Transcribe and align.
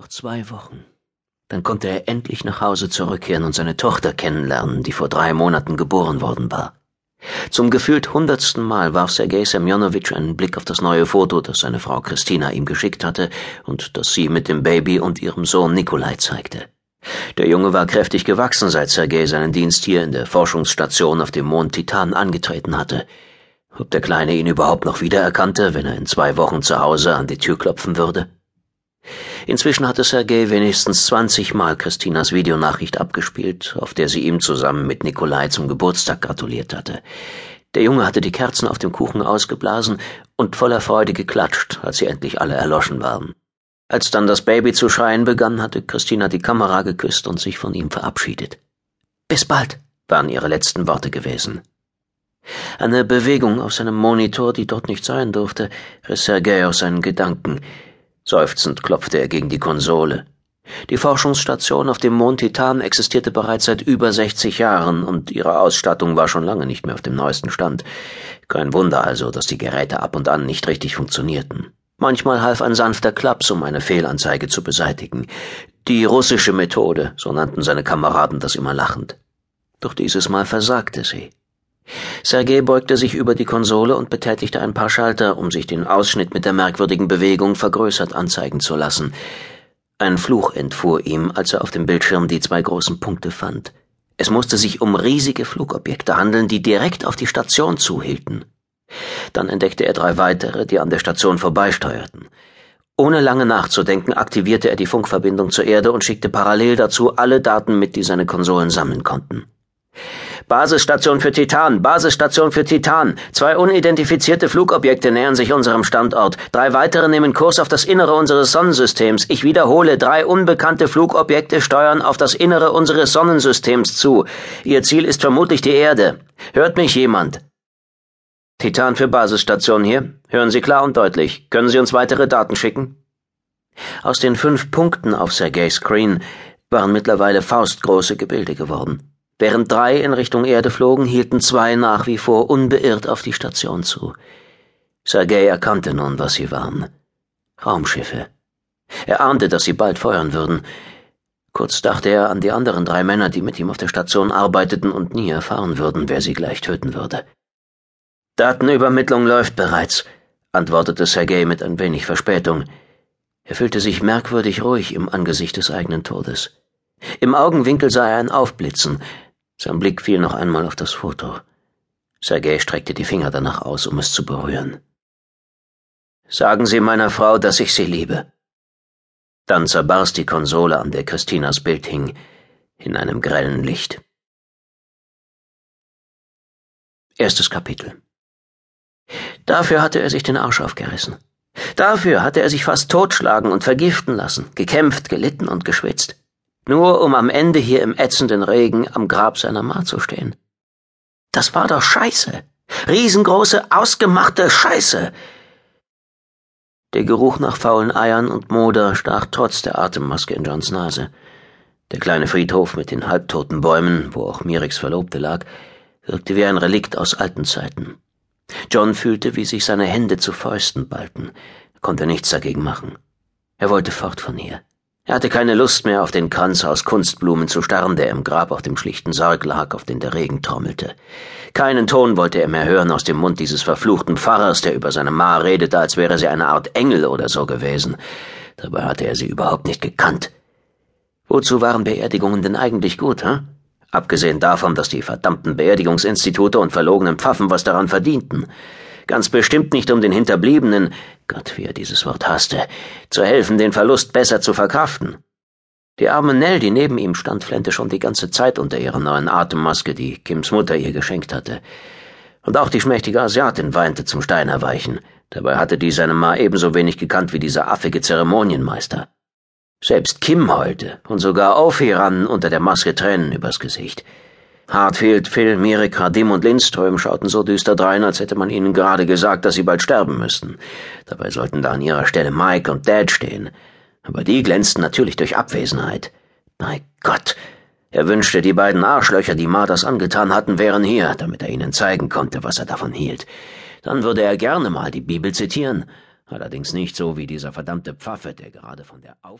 Noch 0.00 0.08
zwei 0.08 0.48
Wochen. 0.48 0.82
Dann 1.48 1.62
konnte 1.62 1.86
er 1.88 2.08
endlich 2.08 2.42
nach 2.42 2.62
Hause 2.62 2.88
zurückkehren 2.88 3.44
und 3.44 3.54
seine 3.54 3.76
Tochter 3.76 4.14
kennenlernen, 4.14 4.82
die 4.82 4.92
vor 4.92 5.10
drei 5.10 5.34
Monaten 5.34 5.76
geboren 5.76 6.22
worden 6.22 6.50
war. 6.50 6.72
Zum 7.50 7.68
gefühlt 7.68 8.14
hundertsten 8.14 8.64
Mal 8.64 8.94
warf 8.94 9.10
Sergei 9.10 9.44
Semjonowitsch 9.44 10.14
einen 10.14 10.38
Blick 10.38 10.56
auf 10.56 10.64
das 10.64 10.80
neue 10.80 11.04
Foto, 11.04 11.42
das 11.42 11.58
seine 11.58 11.80
Frau 11.80 12.00
Christina 12.00 12.50
ihm 12.50 12.64
geschickt 12.64 13.04
hatte 13.04 13.28
und 13.64 13.94
das 13.98 14.14
sie 14.14 14.30
mit 14.30 14.48
dem 14.48 14.62
Baby 14.62 15.00
und 15.00 15.20
ihrem 15.20 15.44
Sohn 15.44 15.74
Nikolai 15.74 16.16
zeigte. 16.16 16.70
Der 17.36 17.46
Junge 17.46 17.74
war 17.74 17.84
kräftig 17.84 18.24
gewachsen, 18.24 18.70
seit 18.70 18.88
Sergei 18.88 19.26
seinen 19.26 19.52
Dienst 19.52 19.84
hier 19.84 20.02
in 20.02 20.12
der 20.12 20.24
Forschungsstation 20.24 21.20
auf 21.20 21.30
dem 21.30 21.44
Mond 21.44 21.74
Titan 21.74 22.14
angetreten 22.14 22.78
hatte. 22.78 23.06
Ob 23.78 23.90
der 23.90 24.00
Kleine 24.00 24.34
ihn 24.34 24.46
überhaupt 24.46 24.86
noch 24.86 25.02
wiedererkannte, 25.02 25.74
wenn 25.74 25.84
er 25.84 25.96
in 25.96 26.06
zwei 26.06 26.38
Wochen 26.38 26.62
zu 26.62 26.78
Hause 26.78 27.16
an 27.16 27.26
die 27.26 27.36
Tür 27.36 27.58
klopfen 27.58 27.98
würde? 27.98 28.30
Inzwischen 29.46 29.88
hatte 29.88 30.04
Sergei 30.04 30.50
wenigstens 30.50 31.06
zwanzigmal 31.06 31.76
Christinas 31.76 32.32
Videonachricht 32.32 33.00
abgespielt, 33.00 33.76
auf 33.78 33.94
der 33.94 34.08
sie 34.08 34.20
ihm 34.20 34.40
zusammen 34.40 34.86
mit 34.86 35.02
Nikolai 35.02 35.48
zum 35.48 35.66
Geburtstag 35.66 36.20
gratuliert 36.20 36.74
hatte. 36.74 37.02
Der 37.74 37.82
Junge 37.82 38.04
hatte 38.04 38.20
die 38.20 38.32
Kerzen 38.32 38.68
auf 38.68 38.78
dem 38.78 38.92
Kuchen 38.92 39.22
ausgeblasen 39.22 39.98
und 40.36 40.56
voller 40.56 40.80
Freude 40.80 41.12
geklatscht, 41.12 41.80
als 41.82 41.98
sie 41.98 42.06
endlich 42.06 42.40
alle 42.40 42.54
erloschen 42.54 43.00
waren. 43.00 43.34
Als 43.88 44.10
dann 44.10 44.26
das 44.26 44.42
Baby 44.42 44.72
zu 44.72 44.88
schreien 44.88 45.24
begann, 45.24 45.60
hatte 45.60 45.82
Christina 45.82 46.28
die 46.28 46.38
Kamera 46.38 46.82
geküsst 46.82 47.26
und 47.26 47.40
sich 47.40 47.58
von 47.58 47.74
ihm 47.74 47.90
verabschiedet. 47.90 48.58
Bis 49.26 49.44
bald, 49.44 49.80
waren 50.06 50.28
ihre 50.28 50.48
letzten 50.48 50.86
Worte 50.86 51.10
gewesen. 51.10 51.62
Eine 52.78 53.04
Bewegung 53.04 53.60
auf 53.60 53.72
seinem 53.72 53.96
Monitor, 53.96 54.52
die 54.52 54.66
dort 54.66 54.88
nicht 54.88 55.04
sein 55.04 55.32
durfte, 55.32 55.70
riss 56.08 56.24
Sergei 56.24 56.66
aus 56.66 56.78
seinen 56.78 57.02
Gedanken. 57.02 57.60
Seufzend 58.30 58.84
klopfte 58.84 59.18
er 59.18 59.26
gegen 59.26 59.48
die 59.48 59.58
Konsole. 59.58 60.24
Die 60.88 60.98
Forschungsstation 60.98 61.88
auf 61.88 61.98
dem 61.98 62.12
Mond 62.12 62.38
Titan 62.38 62.80
existierte 62.80 63.32
bereits 63.32 63.64
seit 63.64 63.82
über 63.82 64.12
60 64.12 64.60
Jahren 64.60 65.02
und 65.02 65.32
ihre 65.32 65.58
Ausstattung 65.58 66.14
war 66.14 66.28
schon 66.28 66.44
lange 66.44 66.64
nicht 66.64 66.86
mehr 66.86 66.94
auf 66.94 67.02
dem 67.02 67.16
neuesten 67.16 67.50
Stand. 67.50 67.82
Kein 68.46 68.72
Wunder 68.72 69.04
also, 69.04 69.32
dass 69.32 69.48
die 69.48 69.58
Geräte 69.58 69.98
ab 69.98 70.14
und 70.14 70.28
an 70.28 70.46
nicht 70.46 70.68
richtig 70.68 70.94
funktionierten. 70.94 71.72
Manchmal 71.96 72.40
half 72.40 72.62
ein 72.62 72.76
sanfter 72.76 73.10
Klaps, 73.10 73.50
um 73.50 73.64
eine 73.64 73.80
Fehlanzeige 73.80 74.46
zu 74.46 74.62
beseitigen. 74.62 75.26
Die 75.88 76.04
russische 76.04 76.52
Methode, 76.52 77.14
so 77.16 77.32
nannten 77.32 77.62
seine 77.62 77.82
Kameraden 77.82 78.38
das 78.38 78.54
immer 78.54 78.74
lachend. 78.74 79.18
Doch 79.80 79.92
dieses 79.92 80.28
Mal 80.28 80.46
versagte 80.46 81.02
sie. 81.02 81.30
Sergei 82.22 82.60
beugte 82.60 82.96
sich 82.96 83.14
über 83.14 83.34
die 83.34 83.44
Konsole 83.44 83.96
und 83.96 84.10
betätigte 84.10 84.60
ein 84.60 84.74
paar 84.74 84.90
Schalter, 84.90 85.38
um 85.38 85.50
sich 85.50 85.66
den 85.66 85.86
Ausschnitt 85.86 86.34
mit 86.34 86.44
der 86.44 86.52
merkwürdigen 86.52 87.08
Bewegung 87.08 87.54
vergrößert 87.54 88.14
anzeigen 88.14 88.60
zu 88.60 88.76
lassen. 88.76 89.12
Ein 89.98 90.18
Fluch 90.18 90.54
entfuhr 90.54 91.04
ihm, 91.06 91.32
als 91.34 91.52
er 91.52 91.62
auf 91.62 91.70
dem 91.70 91.86
Bildschirm 91.86 92.28
die 92.28 92.40
zwei 92.40 92.62
großen 92.62 93.00
Punkte 93.00 93.30
fand. 93.30 93.72
Es 94.16 94.30
musste 94.30 94.58
sich 94.58 94.80
um 94.80 94.94
riesige 94.94 95.44
Flugobjekte 95.44 96.16
handeln, 96.16 96.46
die 96.46 96.62
direkt 96.62 97.04
auf 97.04 97.16
die 97.16 97.26
Station 97.26 97.78
zuhielten. 97.78 98.44
Dann 99.32 99.48
entdeckte 99.48 99.84
er 99.84 99.92
drei 99.92 100.16
weitere, 100.16 100.66
die 100.66 100.78
an 100.78 100.90
der 100.90 100.98
Station 100.98 101.38
vorbeisteuerten. 101.38 102.28
Ohne 102.96 103.20
lange 103.20 103.46
nachzudenken, 103.46 104.12
aktivierte 104.12 104.68
er 104.68 104.76
die 104.76 104.86
Funkverbindung 104.86 105.50
zur 105.50 105.64
Erde 105.64 105.90
und 105.90 106.04
schickte 106.04 106.28
parallel 106.28 106.76
dazu 106.76 107.16
alle 107.16 107.40
Daten 107.40 107.78
mit, 107.78 107.96
die 107.96 108.02
seine 108.02 108.26
Konsolen 108.26 108.68
sammeln 108.68 109.04
konnten. 109.04 109.46
Basisstation 110.50 111.20
für 111.20 111.30
Titan, 111.30 111.80
Basisstation 111.80 112.50
für 112.50 112.64
Titan. 112.64 113.14
Zwei 113.30 113.56
unidentifizierte 113.56 114.48
Flugobjekte 114.48 115.12
nähern 115.12 115.36
sich 115.36 115.52
unserem 115.52 115.84
Standort. 115.84 116.36
Drei 116.50 116.72
weitere 116.72 117.06
nehmen 117.06 117.34
Kurs 117.34 117.60
auf 117.60 117.68
das 117.68 117.84
Innere 117.84 118.14
unseres 118.14 118.50
Sonnensystems. 118.50 119.26
Ich 119.28 119.44
wiederhole, 119.44 119.96
drei 119.96 120.26
unbekannte 120.26 120.88
Flugobjekte 120.88 121.60
steuern 121.60 122.02
auf 122.02 122.16
das 122.16 122.34
Innere 122.34 122.72
unseres 122.72 123.12
Sonnensystems 123.12 123.96
zu. 123.96 124.24
Ihr 124.64 124.82
Ziel 124.82 125.04
ist 125.04 125.20
vermutlich 125.20 125.60
die 125.60 125.70
Erde. 125.70 126.18
Hört 126.52 126.76
mich 126.76 126.96
jemand? 126.96 127.42
Titan 128.58 128.96
für 128.96 129.06
Basisstation 129.06 129.84
hier. 129.84 130.14
Hören 130.26 130.50
Sie 130.50 130.60
klar 130.60 130.82
und 130.82 130.96
deutlich. 130.96 131.48
Können 131.50 131.68
Sie 131.68 131.78
uns 131.78 131.92
weitere 131.92 132.26
Daten 132.26 132.56
schicken? 132.56 132.96
Aus 134.02 134.18
den 134.18 134.34
fünf 134.34 134.72
Punkten 134.72 135.14
auf 135.14 135.32
Sergei 135.32 135.70
Screen 135.70 136.24
waren 136.70 136.90
mittlerweile 136.90 137.40
faustgroße 137.40 138.16
Gebilde 138.16 138.56
geworden. 138.56 139.09
Während 139.40 139.72
drei 139.72 139.96
in 139.96 140.12
Richtung 140.12 140.44
Erde 140.44 140.68
flogen, 140.68 141.06
hielten 141.06 141.40
zwei 141.40 141.74
nach 141.74 142.06
wie 142.06 142.18
vor 142.18 142.50
unbeirrt 142.50 143.08
auf 143.08 143.22
die 143.22 143.32
Station 143.32 143.82
zu. 143.82 144.12
Sergei 145.02 145.46
erkannte 145.46 145.94
nun, 145.94 146.18
was 146.18 146.34
sie 146.34 146.50
waren. 146.50 146.90
Raumschiffe. 147.64 148.26
Er 149.06 149.22
ahnte, 149.22 149.48
dass 149.48 149.64
sie 149.64 149.72
bald 149.72 149.98
feuern 149.98 150.34
würden. 150.34 150.60
Kurz 151.52 151.80
dachte 151.80 152.10
er 152.10 152.28
an 152.28 152.42
die 152.42 152.52
anderen 152.52 152.84
drei 152.84 153.02
Männer, 153.02 153.30
die 153.30 153.40
mit 153.40 153.58
ihm 153.58 153.70
auf 153.70 153.78
der 153.78 153.88
Station 153.88 154.30
arbeiteten 154.30 154.92
und 154.92 155.14
nie 155.14 155.30
erfahren 155.30 155.78
würden, 155.78 156.10
wer 156.10 156.20
sie 156.20 156.34
gleich 156.34 156.60
töten 156.60 156.92
würde. 156.92 157.24
Datenübermittlung 158.36 159.26
läuft 159.26 159.56
bereits, 159.56 160.04
antwortete 160.52 161.06
Sergei 161.06 161.46
mit 161.46 161.62
ein 161.62 161.78
wenig 161.78 162.04
Verspätung. 162.04 162.64
Er 163.44 163.56
fühlte 163.56 163.80
sich 163.80 164.02
merkwürdig 164.02 164.62
ruhig 164.62 164.94
im 164.94 165.08
Angesicht 165.08 165.56
des 165.56 165.70
eigenen 165.70 166.04
Todes. 166.04 166.50
Im 167.20 167.34
Augenwinkel 167.34 167.90
sah 167.90 168.06
er 168.06 168.18
ein 168.18 168.30
Aufblitzen, 168.30 169.00
sein 169.62 169.78
Blick 169.78 170.00
fiel 170.00 170.18
noch 170.18 170.32
einmal 170.32 170.66
auf 170.66 170.74
das 170.74 170.94
Foto. 170.94 171.38
Sergei 172.22 172.58
streckte 172.58 172.94
die 172.94 173.04
Finger 173.04 173.30
danach 173.30 173.60
aus, 173.60 173.86
um 173.86 173.98
es 173.98 174.10
zu 174.10 174.24
berühren. 174.24 174.80
Sagen 176.28 176.64
Sie 176.64 176.80
meiner 176.80 177.10
Frau, 177.10 177.36
dass 177.36 177.60
ich 177.60 177.74
sie 177.74 177.84
liebe. 177.84 178.32
Dann 179.44 179.66
zerbarst 179.66 180.16
die 180.16 180.24
Konsole, 180.24 180.78
an 180.78 180.92
der 180.92 181.04
Christinas 181.04 181.60
Bild 181.60 181.84
hing, 181.84 182.16
in 182.78 182.96
einem 182.96 183.20
grellen 183.20 183.62
Licht. 183.62 184.00
Erstes 187.18 187.50
Kapitel. 187.50 188.00
Dafür 189.44 189.82
hatte 189.82 190.00
er 190.00 190.08
sich 190.08 190.22
den 190.22 190.38
Arsch 190.38 190.62
aufgerissen. 190.62 191.18
Dafür 191.76 192.22
hatte 192.22 192.40
er 192.40 192.48
sich 192.48 192.64
fast 192.64 192.90
totschlagen 192.90 193.52
und 193.52 193.64
vergiften 193.64 194.16
lassen, 194.16 194.50
gekämpft, 194.54 195.10
gelitten 195.10 195.48
und 195.48 195.66
geschwitzt 195.66 196.19
nur 196.70 197.02
um 197.02 197.14
am 197.14 197.28
Ende 197.28 197.58
hier 197.58 197.82
im 197.82 197.98
ätzenden 197.98 198.42
Regen 198.42 198.86
am 198.90 199.08
Grab 199.08 199.36
seiner 199.36 199.62
Ma 199.62 199.84
zu 199.84 199.98
stehen. 199.98 200.36
Das 201.32 201.54
war 201.54 201.66
doch 201.66 201.82
Scheiße. 201.82 202.44
Riesengroße, 202.88 203.70
ausgemachte 203.70 204.48
Scheiße. 204.48 205.12
Der 206.94 207.04
Geruch 207.04 207.40
nach 207.40 207.56
faulen 207.56 207.94
Eiern 207.94 208.28
und 208.28 208.50
Moder 208.50 208.94
stach 208.94 209.26
trotz 209.30 209.62
der 209.62 209.78
Atemmaske 209.78 210.34
in 210.34 210.44
Johns 210.44 210.70
Nase. 210.70 211.10
Der 211.90 211.98
kleine 211.98 212.28
Friedhof 212.28 212.76
mit 212.76 212.92
den 212.92 213.08
halbtoten 213.08 213.60
Bäumen, 213.60 214.14
wo 214.14 214.22
auch 214.28 214.44
Miriks 214.44 214.78
Verlobte 214.78 215.18
lag, 215.18 215.44
wirkte 216.06 216.36
wie 216.36 216.44
ein 216.44 216.56
Relikt 216.56 216.96
aus 216.96 217.14
alten 217.14 217.44
Zeiten. 217.44 217.98
John 218.70 218.94
fühlte, 218.94 219.34
wie 219.34 219.44
sich 219.44 219.64
seine 219.64 219.84
Hände 219.84 220.16
zu 220.18 220.32
Fäusten 220.32 220.88
ballten, 220.88 221.32
konnte 221.80 222.06
nichts 222.06 222.30
dagegen 222.30 222.62
machen. 222.62 222.96
Er 223.58 223.70
wollte 223.70 223.90
fort 223.90 224.20
von 224.20 224.36
hier. 224.36 224.62
Er 225.10 225.16
hatte 225.16 225.28
keine 225.28 225.54
Lust 225.54 225.86
mehr, 225.86 226.04
auf 226.04 226.12
den 226.12 226.30
Kranz 226.30 226.64
aus 226.64 226.84
Kunstblumen 226.84 227.48
zu 227.48 227.62
starren, 227.62 227.96
der 227.96 228.10
im 228.10 228.22
Grab 228.22 228.52
auf 228.52 228.62
dem 228.62 228.76
schlichten 228.76 229.12
Sarg 229.12 229.44
lag, 229.44 229.74
auf 229.74 229.82
den 229.82 229.98
der 229.98 230.14
Regen 230.14 230.40
trommelte. 230.40 230.94
Keinen 231.52 231.88
Ton 231.88 232.16
wollte 232.16 232.40
er 232.40 232.46
mehr 232.46 232.64
hören 232.64 232.92
aus 232.92 233.02
dem 233.02 233.16
Mund 233.16 233.40
dieses 233.40 233.60
verfluchten 233.60 234.16
Pfarrers, 234.16 234.60
der 234.60 234.72
über 234.72 234.92
seine 234.92 235.10
Ma 235.10 235.38
redete, 235.38 235.80
als 235.80 235.96
wäre 235.96 236.16
sie 236.16 236.28
eine 236.28 236.46
Art 236.46 236.76
Engel 236.76 237.06
oder 237.06 237.28
so 237.28 237.44
gewesen. 237.44 237.96
Dabei 238.56 238.84
hatte 238.84 239.04
er 239.04 239.16
sie 239.16 239.26
überhaupt 239.26 239.66
nicht 239.66 239.82
gekannt. 239.82 240.30
Wozu 241.26 241.60
waren 241.60 241.82
Beerdigungen 241.82 242.42
denn 242.42 242.54
eigentlich 242.54 242.96
gut, 242.96 243.24
hä? 243.24 243.40
Abgesehen 243.90 244.38
davon, 244.38 244.76
dass 244.76 244.90
die 244.90 245.02
verdammten 245.02 245.56
Beerdigungsinstitute 245.56 246.60
und 246.60 246.70
verlogenen 246.70 247.18
Pfaffen 247.18 247.50
was 247.50 247.64
daran 247.64 247.88
verdienten. 247.88 248.46
Ganz 249.10 249.28
bestimmt 249.28 249.72
nicht 249.72 249.90
um 249.90 250.00
den 250.00 250.12
Hinterbliebenen, 250.12 250.94
Gott, 251.26 251.54
wie 251.56 251.64
er 251.64 251.72
dieses 251.72 252.06
Wort 252.06 252.28
hasste, 252.28 252.68
zu 253.10 253.24
helfen, 253.24 253.58
den 253.58 253.72
Verlust 253.72 254.12
besser 254.12 254.40
zu 254.40 254.54
verkraften. 254.54 255.16
Die 255.98 256.08
arme 256.08 256.32
Nell, 256.32 256.60
die 256.60 256.70
neben 256.70 256.96
ihm 256.96 257.16
stand, 257.16 257.42
flennte 257.42 257.72
schon 257.72 257.88
die 257.88 257.98
ganze 257.98 258.30
Zeit 258.30 258.56
unter 258.56 258.78
ihrer 258.78 259.00
neuen 259.00 259.28
Atemmaske, 259.28 259.94
die 259.94 260.18
Kims 260.18 260.52
Mutter 260.52 260.76
ihr 260.76 260.92
geschenkt 260.92 261.34
hatte. 261.34 261.60
Und 262.46 262.56
auch 262.56 262.68
die 262.68 262.80
schmächtige 262.80 263.20
Asiatin 263.20 263.74
weinte 263.74 264.04
zum 264.04 264.22
Stein 264.22 264.48
erweichen. 264.48 265.00
Dabei 265.30 265.56
hatte 265.56 265.76
die 265.76 265.90
seine 265.90 266.14
Ma 266.14 266.36
ebenso 266.36 266.72
wenig 266.74 266.96
gekannt 266.96 267.32
wie 267.32 267.40
dieser 267.40 267.68
affige 267.68 268.00
Zeremonienmeister. 268.00 269.08
Selbst 269.82 270.20
Kim 270.20 270.56
heulte, 270.56 271.00
und 271.08 271.18
sogar 271.18 271.56
Aufhi 271.56 271.92
rannen 271.92 272.28
unter 272.28 272.48
der 272.48 272.60
Maske 272.60 272.94
Tränen 272.94 273.32
übers 273.32 273.58
Gesicht. 273.58 274.04
Hartfield, 274.70 275.26
Phil, 275.26 275.56
Mirik, 275.56 275.98
Hardim 275.98 276.30
und 276.30 276.44
Lindström 276.44 276.96
schauten 276.96 277.28
so 277.28 277.42
düster 277.42 277.74
drein, 277.74 278.04
als 278.04 278.20
hätte 278.20 278.36
man 278.36 278.50
ihnen 278.50 278.72
gerade 278.72 279.04
gesagt, 279.04 279.44
dass 279.44 279.56
sie 279.56 279.64
bald 279.64 279.82
sterben 279.82 280.16
müssten. 280.16 280.58
Dabei 281.06 281.30
sollten 281.30 281.60
da 281.60 281.72
an 281.72 281.82
ihrer 281.82 282.06
Stelle 282.06 282.30
Mike 282.30 282.70
und 282.70 282.86
Dad 282.86 283.10
stehen. 283.10 283.50
Aber 284.04 284.22
die 284.22 284.44
glänzten 284.44 284.80
natürlich 284.80 285.16
durch 285.16 285.36
Abwesenheit. 285.36 286.12
Mein 286.58 286.82
Gott! 287.02 287.36
Er 287.90 288.06
wünschte, 288.06 288.42
die 288.42 288.52
beiden 288.52 288.84
Arschlöcher, 288.84 289.34
die 289.34 289.48
Mardas 289.48 289.84
angetan 289.84 290.32
hatten, 290.32 290.60
wären 290.60 290.84
hier, 290.84 291.16
damit 291.18 291.42
er 291.42 291.48
ihnen 291.48 291.72
zeigen 291.72 292.08
konnte, 292.08 292.44
was 292.44 292.60
er 292.60 292.66
davon 292.66 292.92
hielt. 292.92 293.26
Dann 293.82 294.04
würde 294.04 294.22
er 294.22 294.36
gerne 294.36 294.70
mal 294.70 294.92
die 294.92 295.00
Bibel 295.00 295.32
zitieren. 295.32 295.86
Allerdings 296.26 296.72
nicht 296.72 296.94
so 296.94 297.16
wie 297.16 297.26
dieser 297.26 297.52
verdammte 297.52 297.94
Pfaffe, 297.94 298.34
der 298.34 298.52
gerade 298.52 298.84
von 298.84 299.00
der 299.00 299.16
Auf 299.22 299.38